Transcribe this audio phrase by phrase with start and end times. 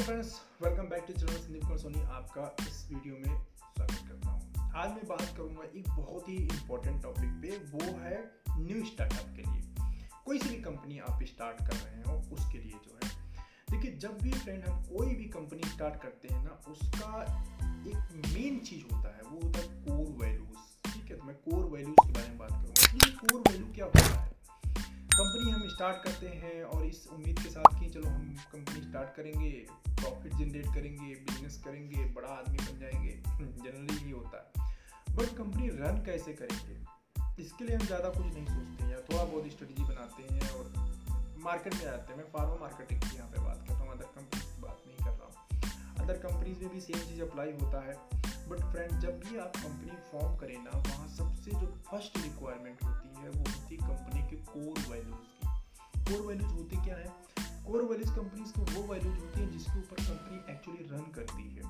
[0.00, 4.28] Hello friends welcome back to channel Sandeep Kumar Soni आपका इस video में स्वागत करता
[4.28, 8.20] हूँ। आज मैं बात करूँगा एक बहुत ही इम्पोर्टेंट टॉपिक पे, वो है
[8.58, 9.60] न्यू स्टार्टअप के लिए।
[10.24, 13.10] कोई सी भी कंपनी आप स्टार्ट कर रहे हो, उसके लिए जो है।
[13.70, 17.22] देखिए, जब भी फ्रेंड हम कोई भी कंपनी स्टार्ट करते हैं ना, उसका
[17.90, 21.70] एक मेन चीज़ होता है, वो होता है कोर वैल्यूज़ ठीक है तो मैं कोर
[21.76, 24.39] वैल्यूज़ के बारे में बात करूँगा। कोर वैल्यू क्या होता है?
[25.20, 29.08] कंपनी हम स्टार्ट करते हैं और इस उम्मीद के साथ कि चलो हम कंपनी स्टार्ट
[29.16, 29.50] करेंगे
[29.88, 34.70] प्रॉफिट जनरेट करेंगे बिज़नेस करेंगे, बड़ा आदमी बन जाएँगे जनरली ये होता है।
[35.16, 36.76] बट कंपनी रन कैसे करेंगे?
[37.42, 40.72] इसके लिए हम ज़्यादा कुछ नहीं सोचते हैं थोड़ा बहुत स्ट्रेटजी बनाते हैं और
[41.38, 44.04] मार्केट में आते हैं। मैं फार्मा मार्केटिंग की यहाँ पर बात कर रहा हूँ अदर
[44.04, 47.80] कंपनीज़ की बात नहीं कर रहा हूँ। अदर कंपनीज़ में भी सेम चीज़ अप्लाई होता
[47.80, 52.84] है। बट फ्रेंड जब भी आप कंपनी फॉर्म करें ना वहाँ सबसे जो फ़र्स्ट रिक्वायरमेंट
[52.84, 55.48] होती है वो होती है कंपनी के कोर वैल्यूज़ की।
[56.04, 57.12] कोर वैल्यूज़ होती क्या है?
[57.40, 61.62] कोर वैल्यूज़ कंपनीज़ की वो वैल्यूज़ होती है जिसके ऊपर कंपनी एक्चुअली रन करती है।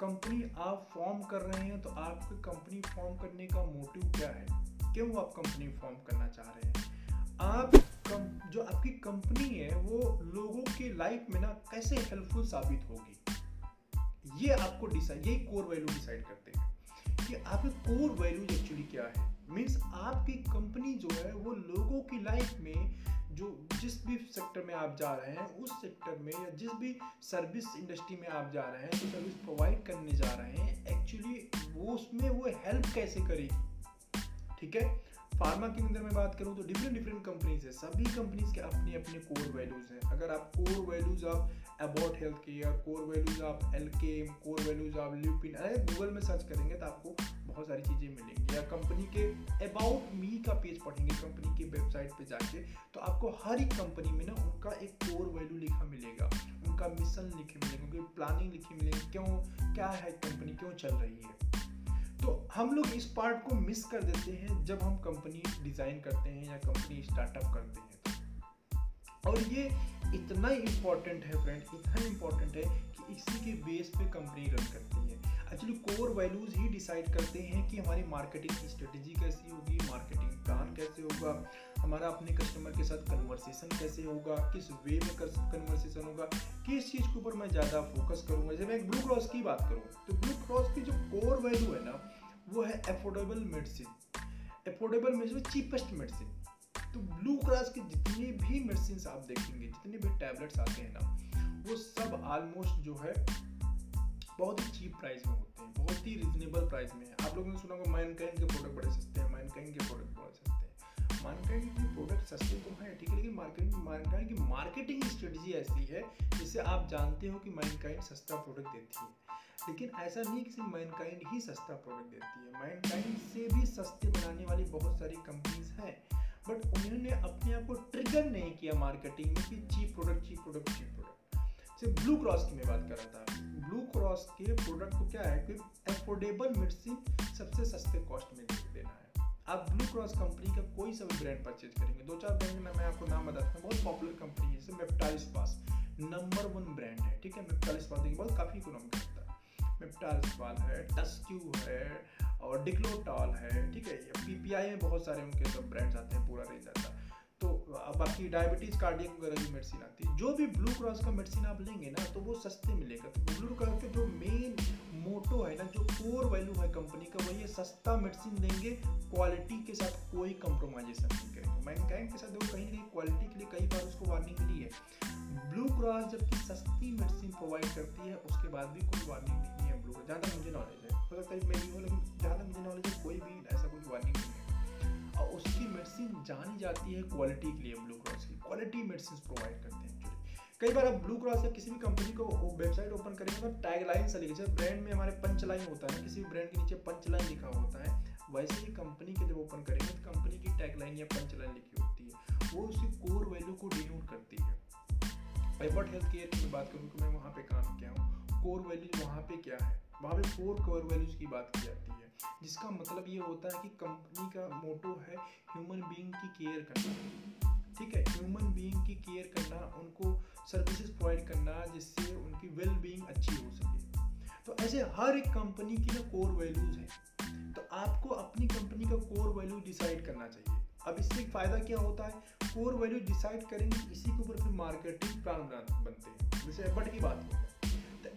[0.00, 4.46] कंपनी आप फॉर्म कर रहे हैं तो आपके कंपनी फॉर्म करने का मोटिव क्या है?
[4.94, 7.08] क्यों आप कंपनी फॉर्म करना चाह रहे हैं?
[7.40, 7.70] आप
[8.12, 13.23] कम, जो आपकी कंपनी है वो लोगों के लाइफ में ना कैसे हेल्पफुल साबित होगी?
[14.36, 16.76] ये आपको डिसाइड यही कोर वैल्यू डिसाइड करते हैं
[17.26, 19.36] कि आपके कोर वैल्यू एक्चुअली क्या है?
[19.48, 24.74] मीन्स आपकी कंपनी जो है, वो लोगों की लाइफ में जो जिस भी सेक्टर में
[24.74, 28.62] आप जा रहे हैं, उस सेक्टर में या जिस भी सर्विस इंडस्ट्री में आप जा
[28.62, 33.20] रहे हैं, जो सर्विस प्रोवाइड करने जा रहे हैं एक्चुअली वो उसमें वो हेल्प कैसे
[33.20, 33.74] करेगी?
[34.60, 35.14] ठीक है?
[35.40, 38.94] फार्मा के अंदर मैं बात करूँ तो डिफरेंट डिफरेंट कंपनीज़ है। सभी कंपनीज़ के अपने
[38.94, 43.72] अपने कोर वैल्यूज़ हैं। अगर आप कोर वैल्यूज़ आप about health care core values आप
[43.74, 47.14] एल के कोर वैल्यूज़ आप लिपिन अरे गूगल में सर्च करेंगे तो आपको
[47.46, 49.24] बहुत सारी चीज़ें मिलेंगी। या कंपनी के
[49.66, 52.62] अबाउट मी का पेज पढ़ेंगे कंपनी की वेबसाइट पे जाके
[52.94, 56.30] तो आपको हर एक कंपनी में ना उनका एक कोर वैल्यू लिखा मिलेगा,
[56.68, 59.26] उनका मिशन लिखे मिलेगा, उनकी प्लानिंग लिखी मिलेगी, क्यों,
[59.74, 61.32] क्या है कंपनी क्यों चल रही है।
[62.18, 66.30] तो हम लोग इस पार्ट को मिस कर देते हैं जब हम कंपनी डिज़ाइन करते
[66.30, 67.92] हैं या कंपनी स्टार्टअप करते हैं।
[69.26, 69.68] और ये
[70.14, 72.62] इतना इम्पोर्टेंट है फ्रेंड इतना इम्पोर्टेंट है
[72.96, 77.40] कि इसी के बेस पे कंपनी रन करती है। एक्चुअली कोर वैल्यूज़ ही डिसाइड करते
[77.42, 81.32] हैं कि हमारी मार्केटिंग की स्ट्रेटेजी कैसी होगी मार्केटिंग प्लान कैसे होगा
[81.82, 86.24] हमारा अपने कस्टमर के साथ कन्वर्सेशन कैसे होगा किस वे में कन्वर्सेशन होगा
[86.66, 90.06] किस चीज़ के ऊपर मैं ज़्यादा फोकस करूँगा। जब मैं ब्लू क्रॉस की बात करूँ
[90.06, 91.98] तो ब्लू क्रॉस की जो कोर वैल्यू है ना
[92.48, 93.86] वो है affordable medicine
[94.72, 96.43] affordable medicine cheapest medicine
[96.94, 101.18] तो ब्लू क्रॉस के जितने भी मेडिसिन आप देखेंगे, जितने भी टैबलेट्स आते हैं ना,
[101.68, 103.26] वो सब ऑलमोस्ट जो है
[104.38, 107.58] बहुत ही चीप प्राइस में होते हैं, बहुत ही रिजनेबल प्राइस में आप लोगों ने
[107.58, 110.64] सुना होगा मैनकाइंड के प्रोडक्ट बड़े सस्ते हैं मैनकाइंड के प्रोडक्ट बहुत सस्ते हैं।
[111.24, 115.84] मैनकाइंड के प्रोडक्ट सस्ते तो हैं, ठीक है, लेकिन मार्केटिंग मैनकाइंड की मार्केटिंग स्ट्रेटजी ऐसी
[115.84, 116.02] है
[116.38, 119.08] जिससे आप जानते हो कि मैनकाइंड सस्ता प्रोडक्ट देती है।
[119.68, 124.08] लेकिन ऐसा नहीं कि सिर्फ़ मैनकाइंड ही सस्ता प्रोडक्ट देती है। मैनकाइंड से भी सस्ते
[124.08, 126.02] बनाने वाली बहुत सारी कंपनीज़ हैं।
[126.48, 130.70] बट उन्होंने अपने आप को ट्रिगर नहीं किया मार्केटिंग में कि cheap product cheap product
[130.70, 131.14] cheap product
[131.80, 135.22] सिर्फ़ ब्लू क्रॉस की मैं बात कर रहा था। ब्लू क्रॉस के प्रोडक्ट को क्या
[135.22, 135.46] है?
[135.46, 135.52] कि
[135.92, 137.04] अफोर्डेबल मेडिसिन
[137.38, 141.44] सबसे सस्ते कॉस्ट में देना है। आप ब्लू क्रॉस कंपनी का कोई सा भी ब्रांड
[141.44, 144.54] परचेज करेंगे, दो चार ब्रांड में मैं आपको नाम बताता हूँ, बहुत पॉपुलर कंपनी है,
[144.54, 145.64] जैसे मेप्टालिस पास
[146.00, 147.42] नंबर वन ब्रांड है, ठीक है?
[147.42, 152.04] मेप्टालिस पास देखिए, बहुत काफ़ी इकोनॉमिक होता है। मेप्टालिस पाल है टस्क्यू है
[152.44, 156.44] और डिक्लोटॉल है, ठीक है पीपीआई में बहुत सारे उनके सब ब्रांड्स आते हैं, पूरा
[156.50, 157.02] रेंज आता है।
[157.40, 157.48] तो
[157.98, 161.60] बाकी डायबिटीज़ कार्डियक वगैरह की मेडिसिन आती है, जो भी ब्लू क्रॉस का मेडिसिन आप
[161.60, 164.56] लेंगे ना तो वो सस्ते मिलेगा। तो ब्लू क्रॉस के जो मेन
[165.04, 168.70] मोटो है ना, जो कोर वैल्यू है कंपनी का वही है सस्ता मेडिसिन देंगे
[169.10, 173.26] क्वालिटी के साथ कोई कंप्रोमाइजेशन नहीं करेंगे। मैनकाइंड के साथ देखो, कहीं ना कहीं क्वालिटी
[173.26, 174.70] के लिए कई बार उसको वार्निंग मिली है।
[175.50, 179.92] ब्लू क्रॉस जबकि सस्ती मेडिसिन प्रोवाइड करती है, उसके बाद भी कोई वार्निंग नहीं ब्लू
[179.92, 182.68] क्रॉस जहाँ तक मुझे नॉलेज है हो सकता है मेरी हो लेकिन जहाँ तक मुझे
[182.68, 184.44] नॉलेज है कोई भी ऐसा कोई वार्निंग नहीं है
[185.14, 189.62] और उसकी मेडिसिन जानी जाती है क्वालिटी के लिए ब्लू क्रॉस की क्वालिटी मेडिसिन प्रोवाइड
[189.62, 189.94] करते हैं
[190.60, 192.24] कई बार आप ब्लू क्रॉस या किसी भी कंपनी को
[192.56, 196.02] वेबसाइट ओपन करेंगे तो टैग लाइन से लिखे ब्रांड में हमारे पंच लाइन होता है
[196.02, 199.38] किसी भी ब्रांड के नीचे पंच लाइन लिखा होता है वैसे ही कंपनी के जब
[199.38, 202.86] ओपन करेंगे तो कंपनी की टैग लाइन या पंच लाइन लिखी होती है वो उसकी
[202.98, 204.52] कोर वैल्यू को डिनोट करती है
[205.62, 209.04] एफर्ट हेल्थ केयर की बात करूँ तो मैं वहाँ पे काम किया हूँ कोर वैल्यू
[209.04, 209.82] वहाँ पे क्या है?
[210.02, 212.08] वहाँ पे फोर कोर वैल्यूज़ की बात की जाती है,
[212.42, 215.16] जिसका मतलब ये होता है कि कंपनी का मोटो है
[215.50, 218.02] ह्यूमन बीइंग की केयर करना। ठीक है?
[218.04, 220.12] ह्यूमन बीइंग की केयर करना, उनको
[220.46, 223.82] सर्विसेज़ प्रोवाइड करना जिससे उनकी वेल बीइंग अच्छी हो सके।
[224.46, 228.96] तो ऐसे हर एक कंपनी की ना कोर वैल्यूज़ है तो आपको अपनी कंपनी का
[229.06, 232.12] कोर वैल्यू डिसाइड करना चाहिए। अब इससे फ़ायदा क्या होता है?
[232.44, 235.42] कोर वैल्यू डिसाइड करेंगे, इसी के ऊपर फिर मार्केटिंग प्लान
[235.84, 237.24] बनते हैं। जैसे एफर्ट की बात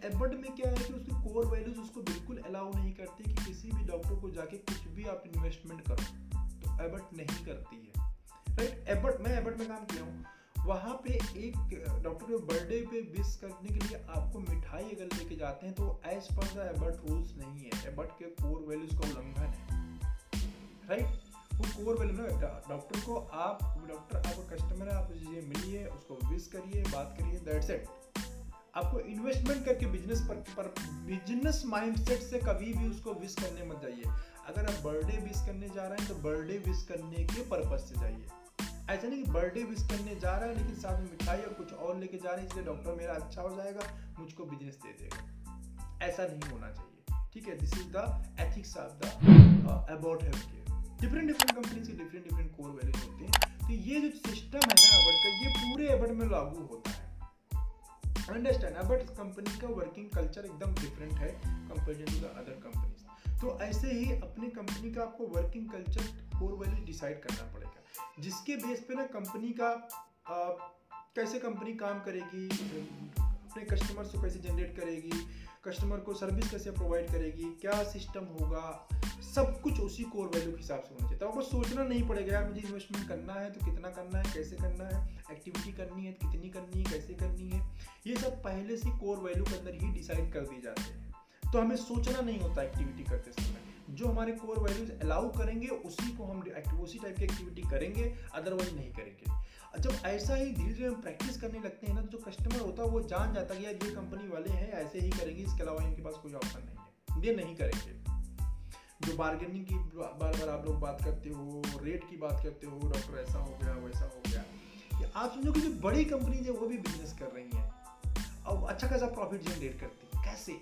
[0.03, 3.71] एबर्ट में क्या है कि उसके कोर वैल्यूज़ उसको बिल्कुल अलाउ नहीं करते कि किसी
[3.71, 8.09] भी डॉक्टर को जाके कुछ भी आप इन्वेस्टमेंट करो। तो एबर्ट नहीं करती है।
[8.57, 10.25] राइट एबर्ट मैं एबर्ट में काम किया हूँ।
[10.65, 15.35] वहाँ पे एक डॉक्टर के बर्थडे पे विश करने के लिए आपको मिठाई अगर लेके
[15.35, 18.99] जाते हैं तो as per the Ebert rules नहीं है। एबर्ट के कोर वैल्यूज़ का
[18.99, 19.99] उल्लंघन है।
[20.89, 21.05] राइट
[21.53, 26.17] वो कोर वैल्यू ना डॉक्टर को आप डॉक्टर आपका कस्टमर है आप उसे मिलिए उसको
[26.29, 27.87] विश करिए, बात करिए दैट्स इट
[28.77, 30.73] आपको इन्वेस्टमेंट करके बिज़नेस पर, पर
[31.05, 34.03] बिज़नेस माइंडसेट से कभी भी उसको विश करने मत जाइए।
[34.47, 37.99] अगर आप बर्थडे विश करने जा रहे हैं तो बर्थडे विश करने के पर्पज से
[37.99, 38.25] जाइए।
[38.89, 41.73] ऐसा नहीं कि बर्थडे विश करने जा रहा है लेकिन साथ में मिठाई और कुछ
[41.75, 43.83] और लेके जा रहे हैं इसलिए डॉक्टर मेरा अच्छा हो जाएगा
[44.19, 45.19] मुझको बिज़नेस दे देगा।
[46.05, 47.57] ऐसा नहीं होना चाहिए ठीक है?
[47.59, 48.05] This is the
[48.41, 49.03] ethics of the
[49.89, 50.65] about health care
[51.01, 54.75] different different companies के डिफरेंट डिफरेंट कोर वैल्यूज़ होते हैं। तो ये जो सिस्टम है
[54.75, 56.86] ना अबर्ट का ये पूरे अबर्ट में लागू होता है।
[58.29, 63.59] अंडरस्टैंड बट कंपनी का वर्किंग कल्चर एकदम डिफरेंट है compare to the other companies तो
[63.59, 66.01] ऐसे ही अपनी कंपनी का आपको working culture
[66.39, 67.83] core value decide करना पड़ेगा।
[68.19, 69.69] जिसके बेस पे ना कंपनी का
[70.27, 70.49] आ,
[71.15, 72.49] कैसे कंपनी काम करेगी
[73.19, 75.27] अपने कस्टमर्स को कैसे जनरेट करेगी
[75.65, 78.87] कस्टमर को सर्विस कैसे प्रोवाइड करेगी क्या सिस्टम होगा
[79.21, 82.39] सब कुछ उसी कोर वैल्यू के हिसाब से होना चाहिए। तो आपको सोचना नहीं पड़ेगा
[82.39, 86.13] यार, मुझे इन्वेस्टमेंट करना है तो कितना करना है, कैसे करना है एक्टिविटी करनी है,
[86.13, 87.77] कितनी करनी है, कैसे करनी है,
[88.07, 91.11] ये सब पहले से कोर वैल्यू के अंदर ही डिसाइड कर दिए जाते हैं।
[91.53, 93.57] तो हमें सोचना नहीं होता एक्टिविटी करते समय।
[93.89, 96.39] जो हमारे कोर वैल्यूज़ अलाउ करेंगे, उसी को हम
[96.79, 99.47] उसी टाइप की एक्टिविटी करेंगे अदरवाइज़ नहीं करेंगे।
[99.79, 102.83] जब ऐसा ही धीरे धीरे हम प्रैक्टिस करने लगते हैं ना तो जो कस्टमर होता
[102.83, 105.61] है, वो जान जाता है कि यार ये कंपनी वाले हैं, ऐसे ही करेंगे, इसके
[105.61, 108.06] अलावा इनके पास कोई ऑप्शन नहीं है। ये नहीं करेंगे।
[109.01, 112.79] जो बार्गेनिंग की बार बार आप लोग बात करते हो रेट की बात करते हो
[112.83, 114.43] डॉक्टर ऐसा हो गया, वैसा हो गया।
[115.01, 117.73] या आप समझो कि जो बड़ी कंपनीज़ है, वो भी बिज़नेस कर रही हैं।
[118.43, 120.61] और अच्छा खासा प्रॉफिट जनरेट करती है। कैसे?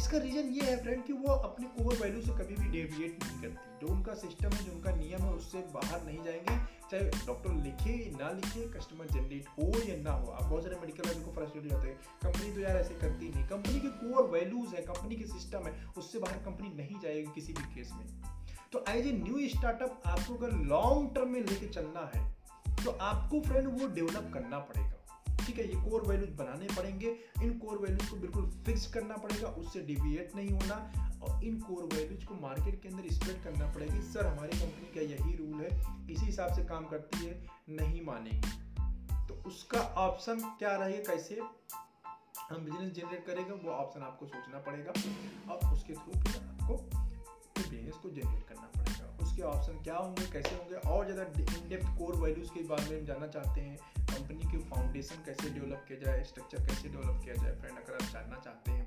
[0.00, 3.40] इसका रीजन ये है फ्रेंड कि वो अपने कोर वैल्यू से कभी भी डेविएट नहीं
[3.40, 6.54] करती। जो उनका सिस्टम है, जो उनका नियम है, उससे बाहर नहीं जाएँगे।
[6.90, 11.08] चाहे डॉक्टर लिखे, ना लिखे कस्टमर जनरेट हो या ना हो। आप बहुत सारे मेडिकल
[11.08, 14.30] वाले को फ्रस्ट्रेट हो जाते हैं। कंपनी तो यार ऐसे करती नहीं। कंपनी के कोर
[14.30, 18.06] वैल्यूज़ है कंपनी के सिस्टम है, उससे बाहर कंपनी नहीं जाएगी किसी भी केस में।
[18.72, 22.28] तो एज ए न्यू स्टार्टअप आपको अगर लॉन्ग टर्म में लेके चलना है
[22.84, 24.99] तो आपको फ्रेंड वो डेवलप करना पड़ेगा।
[25.50, 27.08] ठीक है, ये कोर वैल्यूज़ बनाने पड़ेंगे।
[27.42, 30.74] इन कोर वैल्यूज़ को बिल्कुल फिक्स करना पड़ेगा, उससे डिविएट नहीं होना।
[31.22, 35.00] और इन कोर वैल्यूज़ को मार्केट के अंदर स्प्रेड करना पड़ेगा। सर हमारी कंपनी का
[35.00, 35.70] यही रूल है,
[36.10, 38.52] इसी हिसाब से काम करती है, नहीं मानेगी।
[39.28, 41.40] तो उसका ऑप्शन क्या रहेगा, कैसे
[42.50, 44.92] हम बिज़नेस जनरेट करेगा, वो ऑप्शन आपको सोचना पड़ेगा।
[45.52, 46.76] और उसके थ्रू फिर आपको
[47.70, 52.16] बिज़नेस को जनरेट करना पड़ेगा। उसके ऑप्शन क्या होंगे, कैसे होंगे, और ज़्यादा इनडेप्थ कोर
[52.16, 56.24] वैल्यूज़ के बारे में हम जानना चाहते हैं। कंपनी की फाउंडेशन कैसे डेवलप किया जाए
[56.24, 58.86] स्ट्रक्चर कैसे डेवलप किया जाए फ्रेंड अगर आप जानना चाहते हैं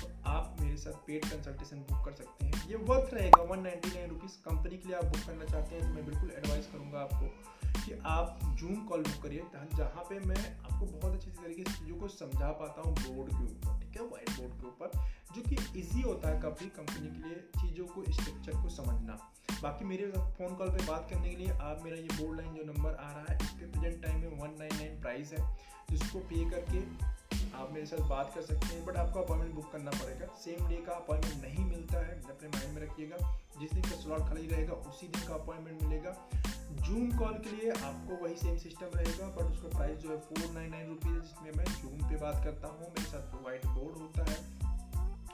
[0.00, 3.90] तो आप मेरे साथ पेड कंसल्टेशन बुक कर सकते हैं। ये वर्थ रहेगा one ninety
[3.94, 7.00] nine rupees company के लिए आप बुक करना चाहते हैं तो मैं बिल्कुल एडवाइस करूँगा
[7.00, 9.42] आपको। कि आप जूम कॉल बुक करिए
[9.74, 13.44] जहाँ पे मैं आपको बहुत अच्छी तरीके से चीज़ों को समझा पाता हूँ बोर्ड के
[13.44, 14.06] ऊपर, ठीक है?
[14.06, 14.90] वाइट बोर्ड के ऊपर,
[15.34, 19.18] जो कि इजी होता है काफ़ी कंपनी के लिए चीज़ों को स्ट्रक्चर को समझना।
[19.62, 22.62] बाकी मेरे फ़ोन कॉल पे बात करने के लिए आप, मेरा ये बोर्ड लाइन जो
[22.72, 25.56] नंबर आ रहा है इस पर प्रेजेंट टाइम में वन नाइन नाइन प्राइस है,
[25.90, 26.80] जिसको पे करके
[27.54, 30.76] आप मेरे साथ बात कर सकते हैं बट आपको अपॉइंटमेंट बुक करना पड़ेगा। सेम डे
[30.76, 33.16] का अपॉइंटमेंट नहीं मिलता है, अपने माइंड में रखिएगा।
[33.60, 36.10] जिस दिन का स्लॉट खाली रहेगा, उसी दिन का अपॉइंटमेंट मिलेगा।
[36.78, 40.50] जूम कॉल के लिए आपको वही सेम सिस्टम रहेगा बट उसका प्राइस जो है फोर
[40.54, 44.30] नाइन नाइन रुपीज़ जिसमें मैं जूम पे बात करता हूँ, मेरे साथ वाइट बोर्ड होता
[44.30, 44.40] है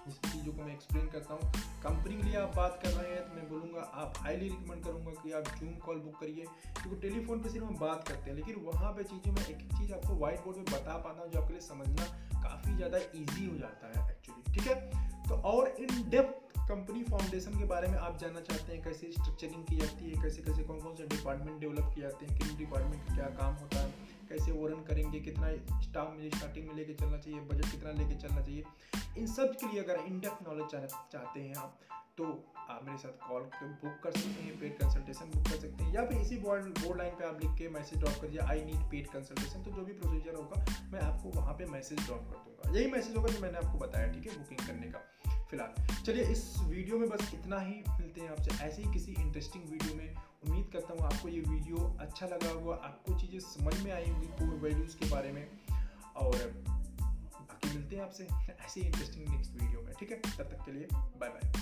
[0.07, 1.51] जिस चीज़ों को मैं एक्सप्लेन करता हूँ।
[1.83, 5.11] कंपनी के लिए आप बात कर रहे हैं तो मैं बोलूँगा, आप हाईली रिकमेंड करूँगा
[5.23, 8.37] कि आप जूम कॉल बुक करिए, क्योंकि तो टेलीफोन पे सिर्फ़ हम बात करते हैं,
[8.37, 11.41] लेकिन वहाँ पे चीज़ें मैं एक चीज़ आपको व्हाइट बोर्ड में बता पाता हूँ जो
[11.41, 12.05] आपके लिए समझना
[12.43, 14.77] काफ़ी ज़्यादा ईजी हो जाता है एक्चुअली ठीक है?
[15.29, 19.65] तो और इन डेप्थ कंपनी फाउंडेशन के बारे में आप जानना चाहते हैं, कैसे स्ट्रक्चरिंग
[19.67, 23.07] की जाती है, कैसे कैसे कौन कौन से डिपार्टमेंट डेवलप किए जाते हैं, किन डिपार्टमेंट
[23.07, 23.91] का क्या काम होता है,
[24.29, 28.15] कैसे वो रन करेंगे, कितना स्टाफ मुझे स्टार्टिंग में लेके चलना चाहिए बजट कितना लेके
[28.17, 28.65] चलना चाहिए,
[29.19, 30.67] इन सब के लिए अगर इन डेप्थ नॉलेज
[31.13, 31.79] चाहते हैं आप
[32.19, 32.25] तो
[32.59, 36.05] आप मेरे साथ कॉल बुक कर सकते हैं पेड कंसल्टेशन बुक कर सकते हैं, या
[36.07, 39.07] फिर इसी बोर्ड बोर्ड लाइन पे आप लिख के मैसेज ड्रॉप करिए आई नीड पेड
[39.11, 42.91] कंसल्टेशन तो जो भी प्रोसीजर होगा, मैं आपको वहाँ पे मैसेज ड्रॉप कर दूँगा। यही
[42.93, 45.05] मैसेज होगा जो मैंने आपको बताया, ठीक है बुकिंग करने का।
[45.51, 49.65] फ़िलहाल। चलिए, इस वीडियो में बस इतना ही। मिलते हैं आपसे ऐसे ही किसी इंटरेस्टिंग
[49.65, 50.15] वीडियो में।
[50.47, 54.27] उम्मीद करता हूँ आपको ये वीडियो अच्छा लगा होगा, आपको चीज़ें समझ में आई होंगी
[54.27, 55.49] कोर वैल्यूज़ के बारे में।
[56.17, 56.37] और
[57.41, 58.29] बाकी मिलते हैं आपसे
[58.65, 60.17] ऐसे ही इंटरेस्टिंग नेक्स्ट वीडियो में, ठीक है?
[60.17, 61.53] तब तक के लिए बाय बाय